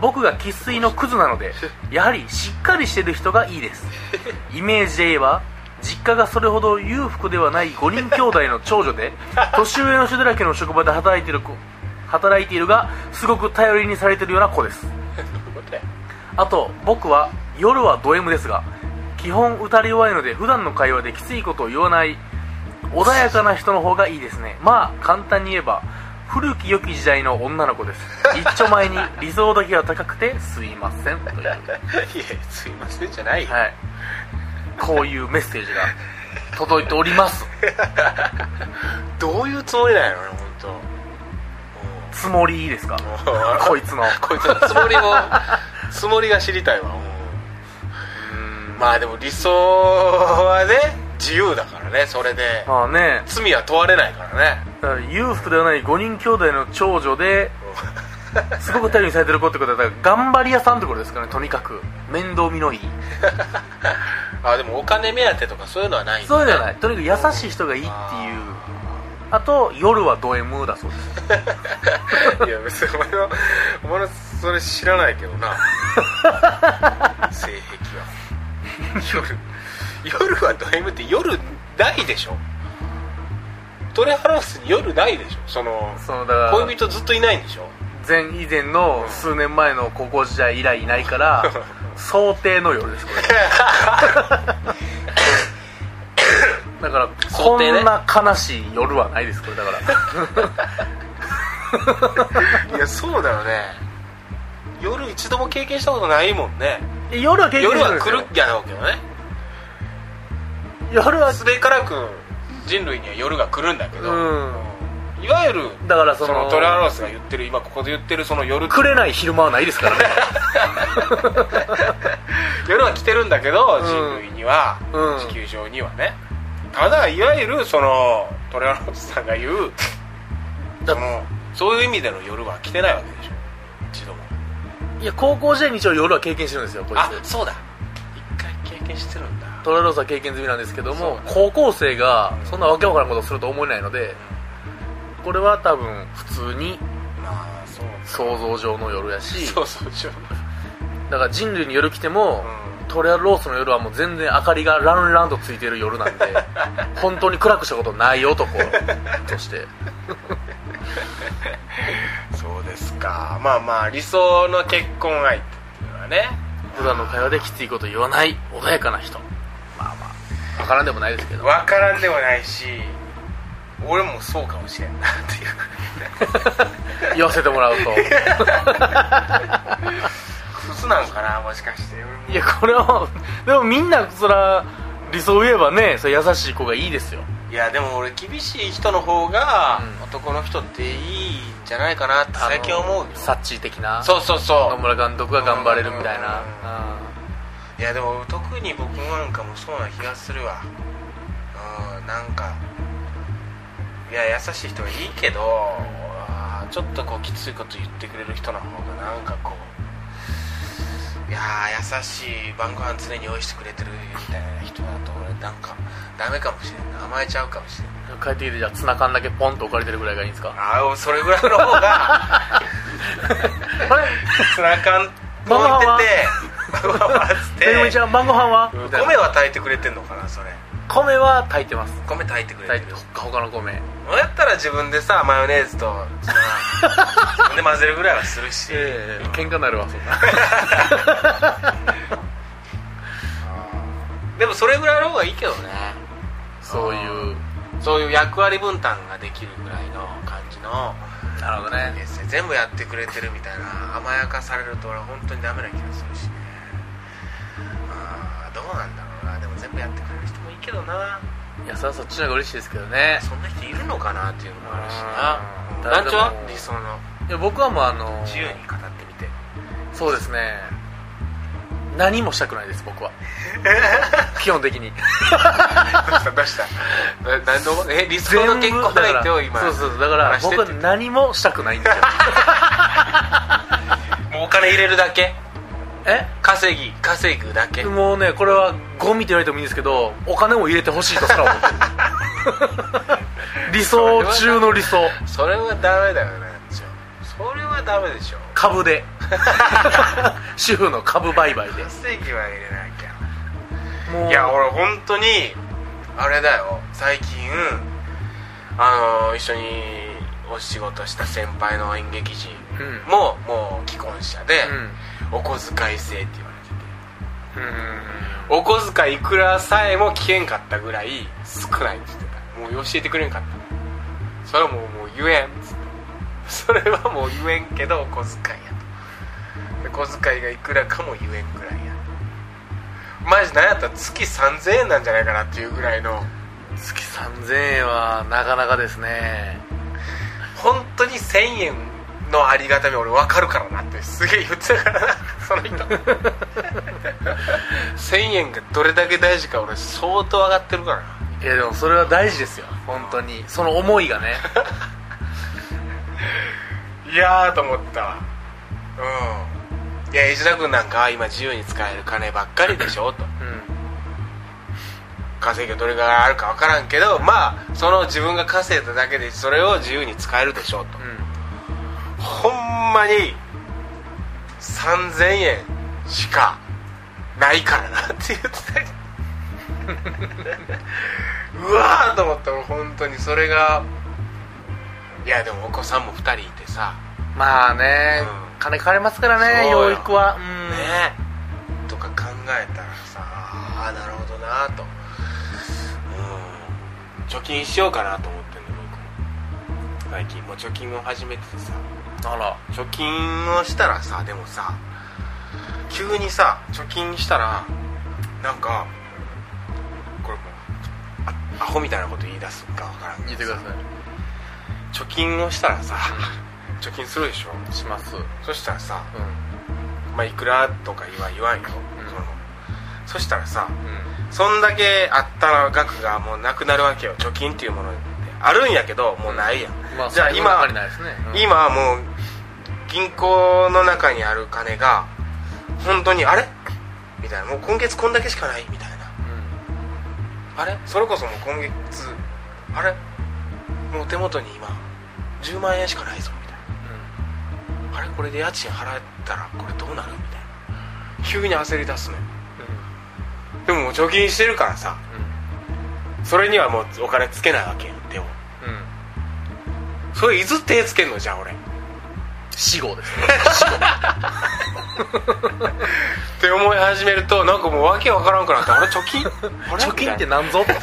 [0.00, 1.54] 僕が生粋のクズなので
[1.90, 3.86] やはりしっかりしてる人がいいです。
[4.52, 5.42] イメージで言えば
[5.82, 9.12] 実家がそれほど裕福ではない5人兄弟の長女で
[9.56, 11.56] 年上の人だらけの職場で働いている子
[12.08, 14.86] 働いているがすごく頼りにされてるような子です。
[16.36, 18.62] あと僕は夜はド M ですが
[19.16, 22.16] 基本打たれ弱いので普段の会話できついことを言わない
[22.92, 24.56] 穏やかな人の方がいいですね。
[24.62, 25.82] まあ簡単に言えば
[26.28, 28.00] 古き良き時代の女の子です。
[28.38, 31.42] 一丁前に 理想だけが高くてすいませんという。
[31.42, 31.54] いや
[32.50, 33.74] すいませんじゃないよ、はい
[34.80, 35.80] こういうメッセージが
[36.56, 37.44] 届いております。
[39.18, 40.38] どういうつもりなんやろね本
[42.12, 42.16] 当。
[42.16, 42.96] つもりですか？
[42.96, 43.00] う
[43.64, 44.02] んこいつの。
[44.20, 45.14] こいつのつもりも
[45.90, 46.88] つもりが知りたいわ
[48.32, 48.36] う。
[48.36, 50.74] んまあでも理想はね
[51.18, 52.64] 自由だからねそれで。
[52.66, 53.22] まあね。
[53.26, 54.62] 罪は問われないからね。
[54.82, 57.50] だから裕福ではない5人兄弟の長女で
[58.60, 61.80] すごく頼りにされてる子ってことはだから頑張り屋さんってことですかねとにかく。
[62.10, 62.80] 面倒見のいい。
[64.42, 66.74] あでもお金目当てとかそういうのはないそういうのはない。
[66.76, 68.56] とにかく優しい人がいいっていう。
[69.30, 72.46] あと夜はド M だそうです。
[72.46, 73.28] いや別にお前は
[73.84, 74.08] お前の
[74.40, 75.56] それ知らないけどな。
[77.32, 77.54] 性癖
[77.98, 79.24] は。
[79.24, 79.38] 夜。
[80.04, 81.38] 夜はド M って夜
[81.76, 82.36] ないでしょ。
[83.94, 85.38] トレハロースに夜ないでしょ。
[85.46, 86.50] そのそのだから。
[86.52, 87.68] 恋人ずっといないんでしょ
[88.06, 91.44] 前以前の数年前の高校時代以来いないから
[91.96, 93.22] 想定の夜ですこれ。
[96.82, 97.82] だからこ想定ね。
[97.82, 99.70] んな悲しい夜はないですこれだか
[102.70, 102.76] ら。
[102.76, 103.86] いやそうだよね。
[104.80, 106.80] 夜一度も経験したことないもんね。
[107.10, 108.18] え夜は経験夜はするんですよ。
[108.18, 108.98] 来るやろうけどね。
[110.92, 112.08] 夜はすべからく
[112.66, 114.75] 人類には夜が来るんだけど、うん
[115.26, 120.04] いわゆるだからそのトレアロースが言ってる今ここで言ってるその夜くれない昼間はないですからね。
[122.70, 123.84] 夜は来てるんだけど、ん。
[123.84, 125.18] 人類には、うん。
[125.28, 126.14] 地球上にはね。
[126.72, 129.72] ただいわゆるそのトレアロースさんが言う
[130.84, 131.22] だその
[131.54, 133.30] そういう意味での夜は来てないわけでしょ。
[133.92, 134.20] 一度も。
[135.00, 137.00] いや高校時代に一応夜は経験してるんですよこいつ。
[137.00, 137.52] あそうだ。
[138.38, 139.46] 一回経験してるんだ。
[139.64, 141.22] トラロースは経験済みなんですけどもそうだ。
[141.26, 144.14] 高校生がそんなわけわからんことをすると思えないので
[145.26, 146.78] これは多分普通に
[147.20, 147.86] まあそう。
[148.04, 149.44] 想像上の夜やし。
[149.46, 150.12] そうそうそう
[151.10, 152.44] だから人類に夜来ても、
[152.80, 152.86] うん。
[152.86, 156.32] トレアロースの夜はもう全然明かりがランランとついてる夜なんで
[157.02, 158.48] 本当に暗くしたことない男
[159.26, 159.66] として。
[162.36, 163.40] そうですか。
[163.42, 166.38] まあまあ理想の結婚相手っていうのはね。
[166.78, 169.18] 普段の会話できついこと言わない穏やかな人。
[169.76, 171.42] まあまあ分からんでもないですけど。
[171.42, 172.80] 分からんでもないし
[173.84, 177.16] 俺もそうかもしれんなっていう。
[177.16, 177.90] 言わせてもらうと。
[180.68, 181.96] クズなんかなもしかして。
[181.96, 183.08] 俺もいやこれは
[183.44, 184.64] でもみんなそら
[185.12, 187.22] 理想を言えばねそれ優しい子がいいですよ。
[187.50, 190.04] いやでも俺厳しい人の方がうん。
[190.04, 190.94] 男の人っていいん
[191.64, 194.02] じゃないかなって最近思うサッチー的な。
[194.02, 196.42] そうそうそ野村監督が頑張れるみたいな。
[197.78, 200.62] ういやでも特に僕なんかもそうな気がするわ。
[202.00, 202.54] うんなんか
[204.10, 205.40] いや優しい人はいいけど
[206.70, 208.66] ちょっとこうきついこと言ってくれる人の方
[208.96, 209.52] がなんかこ
[211.28, 213.98] ういやー優しい晩ご飯常に用意してくれてるみ
[214.32, 215.74] たいな人だと俺なんか
[216.16, 217.04] ダメかもしれんな。
[217.04, 220.54] 甘えちゃうかもしれんうん帰ってきてじゃあツナ缶だけポンと置かれてるぐらいがいいんですか？
[220.56, 222.62] ああそれぐらいの方が
[224.54, 225.10] ツナ缶
[225.48, 226.08] 晩ご飯は持ってて
[226.72, 227.24] 晩ご飯は？
[227.24, 228.70] っつってめぐみちゃん晩ご飯は？
[228.72, 230.50] 米は炊いてくれてんのかなそれ。
[230.88, 231.94] 米は炊いてます。
[232.06, 233.82] 米炊いてくれてる炊いて他の米
[234.14, 236.32] やったら自分でさマヨネーズと自
[237.48, 240.20] 分で混ぜるぐらいはするし、ええ喧嘩になるわそんな。
[244.38, 245.68] でもそれぐらいの方がいいけどね。
[246.60, 247.36] そういう。
[247.80, 250.94] そういう役割分担ができるぐらいの感じの。
[251.40, 251.94] なるほどね。
[252.28, 256.30] 全部やってくれてるみたいな甘やかされると俺本当にダメな気がするしね。
[257.90, 259.38] ああどうなんだろうな。
[259.38, 261.20] でも全部やってくれる人もいいけどな
[261.66, 263.18] いやそれはそっちの方が嬉しいですけどね。
[263.22, 264.96] そんな人いるのかなっていうのもあるしう
[265.80, 265.82] ん。
[265.90, 266.32] な団長は？
[266.48, 266.78] 理想の。
[267.28, 269.28] いや僕はもうあの自由に語ってみて。
[269.92, 270.60] そうですね。
[271.96, 273.10] 何もしたくないです僕は。
[274.42, 274.90] 基本的に。
[274.90, 274.96] ど
[276.42, 276.64] うした？
[277.24, 277.90] 何の？
[277.90, 282.02] え理想の結婚相手を今そうそうだから僕は何もしたくないんですよ。
[284.32, 285.34] もうお金入れるだけ？
[286.06, 286.26] え？
[286.42, 287.84] 稼ぎ稼ぐだけ。
[287.84, 291.72] もうねこれはゴミって言われてもいいんですけどお金を入れてほしいとすら思ってる。
[293.72, 295.10] 理想中の理想。
[295.26, 296.46] それはダメだよね
[297.36, 298.38] それはダメでしょ。
[298.54, 299.04] 株で。
[300.56, 301.84] 主婦の株売買で。
[301.84, 304.12] 稼ぎは入れなきゃ。
[304.12, 304.30] もう。
[304.30, 305.54] いや俺本当に
[306.16, 306.80] あれだよ。
[306.94, 307.50] 最近
[308.78, 310.16] あの一緒に
[310.50, 313.02] お仕事した先輩の演劇人うん。
[313.10, 314.90] ももう既婚者で、うん
[315.32, 317.68] お小遣い制って言われてて。
[318.48, 322.26] うんお小遣いいくらさえも聞けんかったぐらい少ないって言って。
[322.70, 323.48] たもう教えてくれんかった。
[324.48, 325.86] それはもうもう言えんっつって。
[326.48, 328.72] それはもう言えんけどお小遣いや
[329.80, 329.82] と。
[329.82, 331.92] で小遣いがいくらかも言えんぐらいや。
[333.24, 336.22] マジなんやったら月3000円なんじゃないかなっていうぐらいの。
[336.76, 339.58] 月3000円はなかなかですね。
[340.56, 341.74] 本当に1000円
[342.30, 345.14] のありがたみ俺分かるからなってすげえ言ってたからな。
[345.46, 345.76] その人。
[347.96, 351.02] 1000円がどれだけ大事か俺相当上がってるからな。
[351.42, 352.66] いやでもそれは大事ですよ。
[352.86, 353.44] 本当に。
[353.46, 354.36] その思いがね。
[357.12, 358.00] いやーと思った。
[358.00, 358.16] わ
[358.98, 360.14] うん。
[360.14, 363.22] いや石田君なんかは今自由に使える金ばっかりでしょと。
[363.22, 363.62] うん。
[365.40, 370.98] 稼ぎがどれぐらいあるか分からんけどまあその自分が稼いだだけでそれを自由に使えるでしょうと
[372.18, 373.34] ほんまに
[374.60, 375.58] 3000円
[376.06, 376.58] しか
[377.38, 378.56] ないからなって言ってた
[381.58, 383.82] うわーと思ったもん本当にそれが
[385.26, 386.94] いやでもお子さんも2人いてさ。
[387.36, 388.28] まあね、うん。
[388.60, 390.36] 金かかりますからね養育は。
[390.36, 390.70] うん。
[390.70, 391.12] ね。
[391.88, 394.84] とか考えたらさああなるほどなと。
[394.84, 394.86] う
[397.22, 397.24] ん。
[397.26, 398.68] 貯金しようかなと思ってんの
[399.98, 400.12] 僕も。
[400.12, 401.72] 最近もう貯金を始めててさ
[402.28, 403.06] あら貯金
[403.56, 404.74] をしたらさでもさ
[405.88, 407.64] 急にさ貯金したら
[408.42, 408.86] なんか
[410.22, 410.42] これも
[411.60, 413.62] アホみたいなこと言い出すかわからん言ってくださ
[414.92, 415.96] 貯金をしたらさ
[416.80, 417.50] 貯金するでしょ？
[417.70, 418.16] いします。
[418.16, 419.02] うんそしたらさ、
[420.16, 421.70] まあ、いくらとか言わ言わんよ、ん。
[421.70, 421.80] その
[423.06, 424.32] そしたらさうん。
[424.32, 427.14] そんだけあった額がもうなくなるわけよ。
[427.18, 428.00] 貯金っていうものって。
[428.38, 430.68] あるんやけどもうないやん、まあじゃあ今
[431.34, 432.00] 今はもう
[432.88, 435.06] 銀行の中にある金が
[435.84, 436.48] 本当にあれ？
[437.22, 437.50] みたいな。
[437.50, 438.96] もう今月こんだけしかないみたいな。
[440.56, 440.78] あれ？
[440.86, 441.72] それこそもう今月
[442.74, 442.94] あれ？
[443.96, 444.68] もう手元に今
[445.42, 446.56] 10万円しかないぞみたい
[447.92, 447.98] な。
[447.98, 448.08] あれ？
[448.10, 450.12] これで家賃払ったらこれどうなる？
[450.12, 450.40] みたい
[451.20, 451.24] な。
[451.24, 452.22] 急に焦り出すのよ。
[453.66, 454.96] でももう貯金してるからさ
[456.22, 458.28] それにはもうお金つけないわけやん手をうん。
[458.28, 458.30] う
[458.76, 458.80] ん
[460.14, 461.18] それいつ手つけんの？
[461.18, 461.52] じゃあ俺
[462.56, 463.16] 死後です。
[463.20, 463.26] ね
[466.38, 469.22] って思い始めるとなんかもう訳わからんくなってあれ貯金？
[469.76, 470.74] 貯金ってな何ぞって。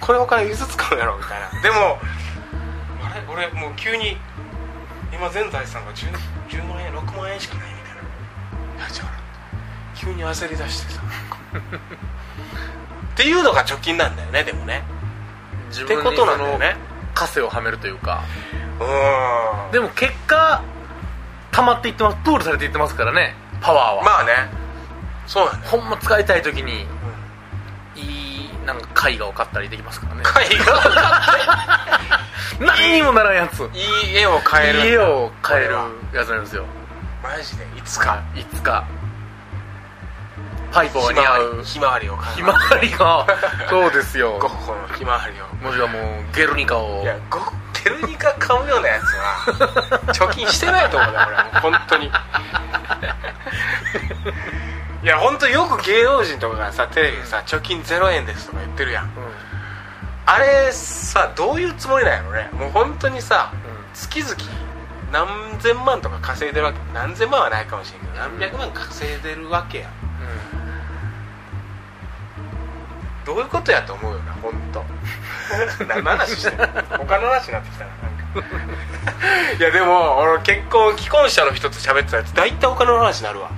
[0.00, 2.00] これお金いつ使うんやろみたいなでも
[3.04, 4.16] あれ俺もう急に
[5.12, 6.12] 今全財産が 10,
[6.48, 8.00] 10万円6万円しかないみたいな。
[8.86, 9.08] いやじゃあ
[9.96, 11.00] 急に焦り出してさ。
[13.12, 14.84] っていうのが貯金なんだよねでもね。
[15.68, 16.76] 自ってことなんだよね。
[17.14, 18.22] 枷をはめるというか
[19.72, 20.62] でも結果
[21.50, 23.34] 溜まっていってますプールされていってますからね。
[23.60, 24.32] パワーは、まあね。
[25.26, 26.86] そうなんだよ、ほんま使いたい時に
[27.94, 28.00] い
[28.46, 30.22] いなんか絵画を買ったりできますからね。
[30.50, 30.80] 絵画
[32.66, 33.68] 何にもならんやつ。
[33.74, 34.78] いい絵を変える。
[34.86, 35.74] 家を変える
[36.12, 36.64] やつなんですよ。
[37.22, 37.64] マジで？
[37.76, 38.20] いつか？
[38.34, 38.84] いつか。
[40.72, 41.62] パイポが似合う。
[41.64, 43.26] ひまわりを買ひうまわりが。
[43.68, 44.38] そうですよ。
[44.38, 45.46] ゴッホのひまわりを。
[45.64, 46.02] もしくはもう
[46.34, 47.02] ゲルニカを。
[47.02, 47.38] いやゴ
[47.84, 51.44] ゲルニカ買うようなやつは貯金してないと思うよ俺は。
[51.44, 52.06] もう本当に。
[55.02, 59.04] いや本当よく芸能人とかがさテレビでさ貯金0円ですとか言ってるやん。
[59.06, 59.10] うん。
[60.26, 62.50] あれさどういうつもりなんやろね。
[62.52, 63.56] もう本当にさう
[63.96, 64.34] 月々
[65.10, 66.78] 何千万とか稼いでるわけ。
[66.94, 69.88] 何千万はないかもしれんけど何百万稼いでるわけや。
[69.88, 69.90] ん。
[73.24, 74.84] どういうことやと思うよな本当
[75.88, 76.66] 何の話してんの？
[76.98, 78.46] 他の話になってきたななんか。
[79.58, 83.50] いやでも俺結婚既婚者の人と喋ってたやつ大体お金の話になるわ。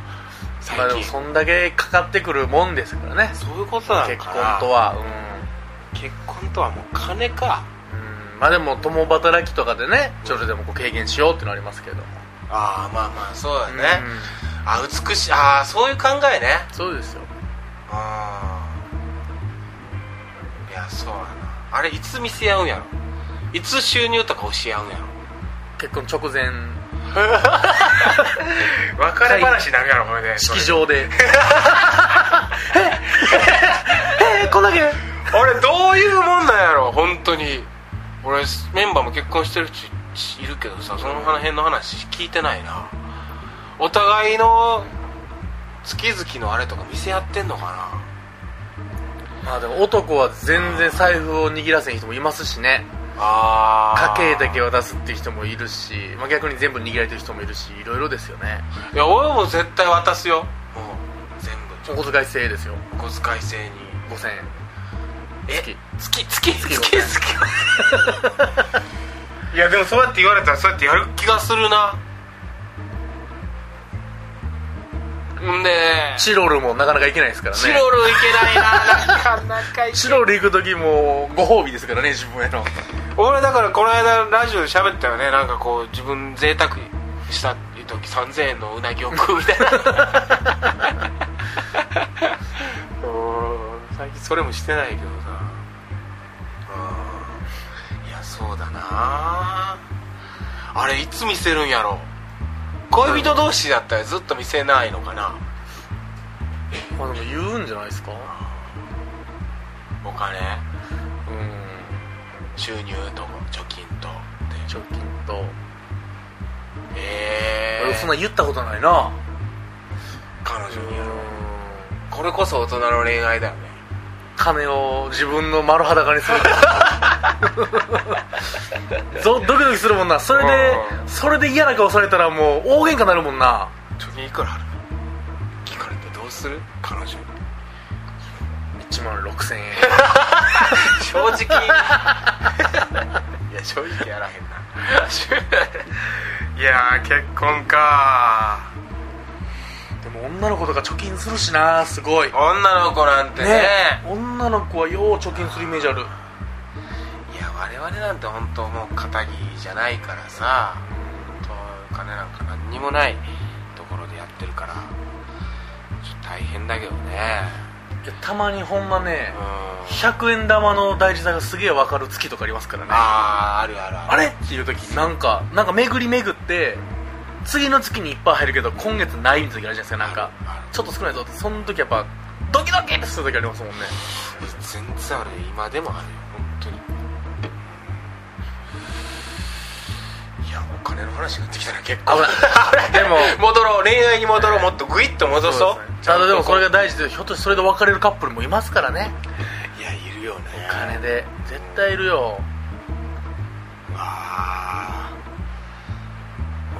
[0.61, 3.31] 最まあで近、もそんだけかかってくるもんですからね。
[3.35, 4.35] そういうことなの結かな。
[4.35, 4.95] 婚とは。
[5.95, 7.63] 結婚とはもう金か。
[7.93, 7.99] うん、
[8.35, 12.03] うん、まあでも共働きとかでねちょっとでもこう軽減しようってのありますけども。
[12.51, 14.69] ああまあまあそうだね、うん。
[14.69, 15.33] あ美しい。
[15.33, 16.67] ああそういう考えね。
[16.73, 17.21] そうですよ。
[17.91, 18.61] あ
[20.71, 21.34] あいやそうやな
[21.77, 22.85] あれいつ見せ合うんやろ。
[23.53, 25.05] いつ収入とか教え合うんやろ。
[25.77, 26.45] 結婚直前。
[28.97, 30.39] 別れ話になるやろこれで。
[30.39, 31.03] 式場で。
[31.03, 31.09] え
[34.45, 34.83] えこんだけ。
[34.83, 37.65] あれどういうもんなんやろ本当に。
[38.23, 39.69] 俺メンバーも結婚してる
[40.15, 42.87] しいるけどさその辺の話聞いてないな。
[43.81, 44.85] お互いの
[45.83, 48.04] 月々のあれとか見せ合ってんのか
[49.45, 52.87] まあでも男は全然財布を握らせん人もいますしね。
[53.17, 58.61] なああ家計だけ渡すっていう人もいるし、まあ、逆に全部握られてる人もいるしいろいろですよね。
[58.93, 60.39] いや俺も絶対渡すよ。
[60.39, 60.47] もう
[61.41, 62.01] 全部。
[62.01, 62.75] お小遣い制ですよ。
[62.95, 63.71] お小遣い制に。
[64.11, 64.35] 5000円。
[65.49, 65.77] え月。
[65.99, 67.35] 月月月月月。
[69.55, 71.95] いやでもそうやって言われたらそうやってやる気がするな
[75.63, 77.61] でチロルもなかなか行けないですからね。
[77.63, 78.63] チロルいけないな。
[78.63, 82.65] なかなかチロル行く時もご褒美ですからね自分への。
[83.17, 85.31] 俺だからこの間ラジオで喋ったよね。
[85.31, 86.77] なんかこう自分贅沢
[87.31, 89.67] した時3000円のうなぎを食うみたいな。
[93.03, 93.07] う
[93.93, 95.07] ん最近それもしてないけどさ。
[98.05, 99.77] うんいやそうだな。
[100.77, 101.99] あれいつ見せるんやろ
[102.95, 105.35] 恋人同士だったらずっと見せないのかな。
[106.97, 108.13] まあでも言うんじゃないですか？
[110.05, 110.39] お金。
[110.39, 112.57] うん。
[112.57, 114.09] 収入と貯金と。
[114.49, 115.45] で貯金と。
[116.97, 119.11] ええ俺そんな言ったことないな。
[120.45, 121.17] 彼女にやろう。
[121.17, 121.19] ん
[122.11, 123.74] これこそ大人の恋愛だよね
[124.37, 126.39] 金を自分の丸裸にする。
[129.23, 130.19] ゾドキドキするもんな。
[130.21, 131.09] それでうん。
[131.09, 133.69] それで嫌な顔されたらもう大喧嘩なるもんな。
[133.99, 134.65] 貯金いくらある？
[135.65, 136.61] 聞かれてどうする？
[136.83, 137.07] 彼女。
[137.07, 137.15] に
[138.91, 139.63] 1万6000円。
[141.03, 141.45] 正直。
[143.53, 144.57] いや正直やらへんな。
[146.57, 148.84] いやー結婚かで
[150.15, 152.29] も女の子とか貯金するしなすごい。
[152.33, 153.49] 女の子なんてね。
[153.49, 153.65] ね。
[154.07, 156.03] 女の子はよう貯金するイメージある。
[156.03, 156.05] い
[157.41, 160.77] や我々なんて本当もう肩着じゃないからさ
[161.91, 163.17] お金なんか何にもない
[163.75, 164.81] ところでやってるからちょ
[166.15, 167.65] っと大変だけどね。
[168.05, 169.75] いやたまにほんまねうん。
[169.87, 176.79] 100円玉の大事さがすげえ分かる月とかありますからねあああるあるあるあれっていう時なんかなんか巡り巡って
[177.45, 180.31] 次の月にいっぱい入るけど今月ないみたいな時あるじゃないですかなんか。
[180.73, 181.33] ちょっと少ないぞって。
[181.33, 182.05] その時やっぱ
[182.53, 183.77] ドキドキってする時ありますもんね。
[184.61, 185.37] 全然あるよ。
[185.49, 186.15] 今でもあるよ。
[186.37, 186.77] 本当に。
[190.49, 192.17] いやお金の話になってきたな結構。
[192.17, 192.31] 危ない。
[193.03, 193.83] でも戻ろう。
[193.85, 194.61] 恋愛に戻ろう。
[194.61, 196.05] もっとグイッと戻そう。
[196.05, 199.13] ただでもこれが大事でひょっとしてそれで別れるカップルもいますからね。
[199.79, 200.67] いやいるよね。
[200.69, 201.25] お金で。
[201.47, 202.41] 絶対いるよ。
[203.97, 204.64] あー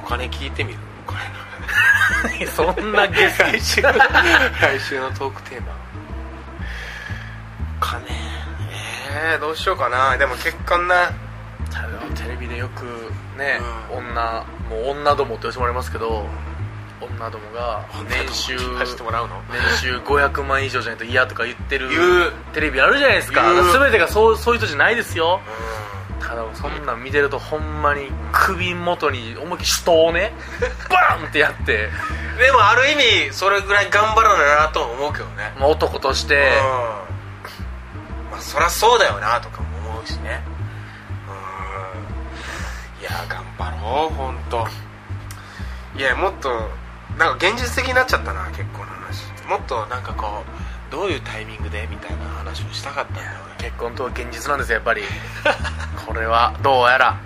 [0.05, 0.77] お金聞いてみる？
[1.07, 3.91] お金のそんなゲス来週来
[4.79, 5.73] 週のトークテーマ。
[7.79, 8.05] 金。
[9.33, 10.15] えー、どうしようかな。
[10.15, 11.09] でも結婚な
[12.15, 12.83] テレビでよく
[13.35, 13.97] ね、うん。
[13.97, 16.27] 女もう女どもって言わせてもらいますけど
[17.01, 19.41] 女どもが年収聞かせてもらうの？
[19.51, 21.89] 年収500万以上じゃないと嫌とか言ってる
[22.53, 23.41] テレビあるじゃないですか。
[23.73, 25.41] 全てがそうそういう人じゃないですよ。
[25.41, 25.94] う
[26.27, 30.33] ただそんなん見てるとほんまに首元に思いっきり手刀をね
[30.89, 35.53] バーンってやって、んでもある意味それぐらい頑張らななとも思うけどね。
[35.59, 36.35] まあ、男として。
[36.35, 38.31] うん。
[38.31, 40.43] まあそりゃそうだよなとかも思うしね。
[41.27, 43.01] うん。
[43.01, 44.67] いや頑張ろう本当
[45.97, 46.49] いやもっと
[47.17, 49.25] なんか現実的になっちゃったな結婚の話。
[49.47, 50.43] もっとなんかこ
[50.84, 53.27] うどういうタイミングでみたいな話をしたかったんだよ
[53.57, 55.01] 俺結婚とは現実なんですよやっぱり。
[56.07, 57.17] これはどうやら。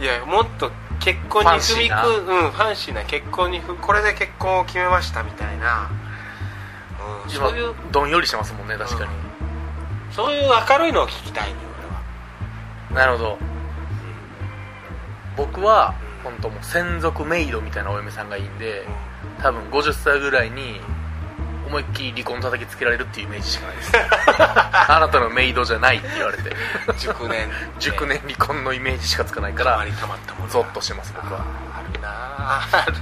[0.00, 5.88] いやもっと結婚に踏みファンシーくうんファンシーな結婚にふこれで結婚を決めましたみたいな、
[7.24, 7.74] うん、今そういう。
[7.92, 9.10] どんよりしてますもんね確かに、
[10.10, 11.56] そういう明るいのを聞きたいのよ
[12.90, 13.06] 俺は。
[13.06, 13.38] なるほど。
[15.36, 18.84] 僕は本当もう専属メイドみたいなお嫁さんがいいんで
[19.40, 20.80] 多分50歳ぐらいに
[21.66, 23.92] 思いっきり離婚叩きつけられるっていうイメージしかないです。
[24.88, 26.54] あなたのメイドじゃないって言われて。
[26.98, 27.50] 熟年。
[27.78, 30.52] 熟年離婚のイメージしかつかないからたまりたまったものが。
[30.52, 31.40] ゾッとしてます僕は。
[31.74, 32.94] あるなあある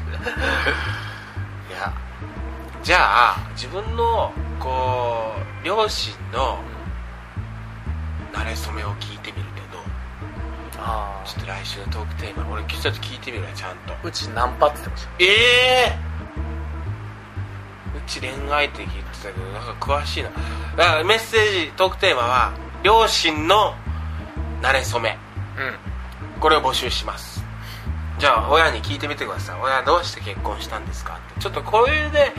[1.68, 1.92] いや
[2.82, 6.58] じゃあ自分のこう両親の
[8.32, 9.78] 馴れ初めを聞いてみるけど
[10.78, 13.94] あちょっと来週のトークテーマ俺ちょっと聞いてみるわちゃんと。
[14.02, 15.10] うちナンパって言ってました。
[15.18, 15.98] ええ
[16.36, 16.53] う
[18.06, 20.30] ち恋愛って聞いてたけどなんか詳しいな。
[20.76, 23.74] だからメッセージトークテーマは両親の
[24.62, 25.18] 馴れ初め。
[25.58, 26.40] うん。
[26.40, 27.42] これを募集します。
[28.18, 29.60] じゃあ親に聞いてみてください。
[29.60, 31.40] 親どうして結婚したんですかって。
[31.40, 32.32] ちょっとこれで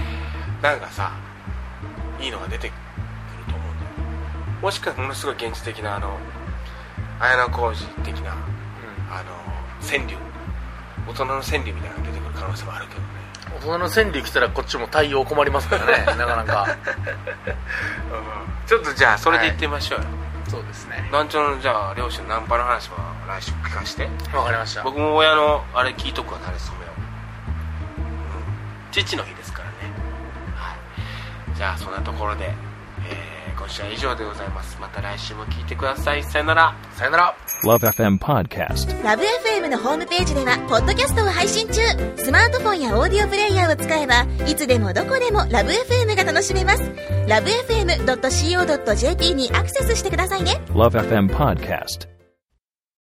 [0.61, 1.11] なんかさ
[2.19, 2.77] いいのが出てくる
[3.49, 3.91] と思うんだよ。
[4.61, 6.17] もしくはものすごい現実的なあの
[7.19, 8.31] 綾小路的な
[9.09, 9.31] あの
[9.81, 10.17] 川柳。
[11.07, 13.01] 大人の川柳みたいなのが出てくる可能性もあるけど。
[13.01, 13.14] ね
[13.53, 16.67] 大人の川柳来たらこっちも対応困りますからね なかなか。
[18.67, 20.05] ちょっとじゃあそれで言ってみましょうよ、
[20.47, 21.07] そうですね。
[21.11, 24.09] 団長のじゃあ両親のナンパの話は来週聞かして。
[24.33, 24.83] わかりました。
[24.83, 29.75] 僕も親のあれ聞いとくわなれそめを、うん、父の日ですからね。
[30.55, 31.55] はい。
[31.55, 32.64] じゃあそんなところで、えー
[33.65, 34.77] 今週は以上でございます。
[34.79, 36.23] また来週も聞いてください。
[36.23, 36.75] さよなら。
[36.91, 37.35] さよなら。
[37.63, 39.03] Love FM Podcast.
[39.03, 41.81] ラブ f m のホームページではポッドキャストを配信中。
[42.15, 46.83] スマートフォンやオーディオプレイヤーを使えばいつでもどこでもラブ f m が楽しめます。
[47.27, 50.61] ラブ FM.co.jp にアクセスしてくださいね。
[50.67, 52.14] Love FM Podcast.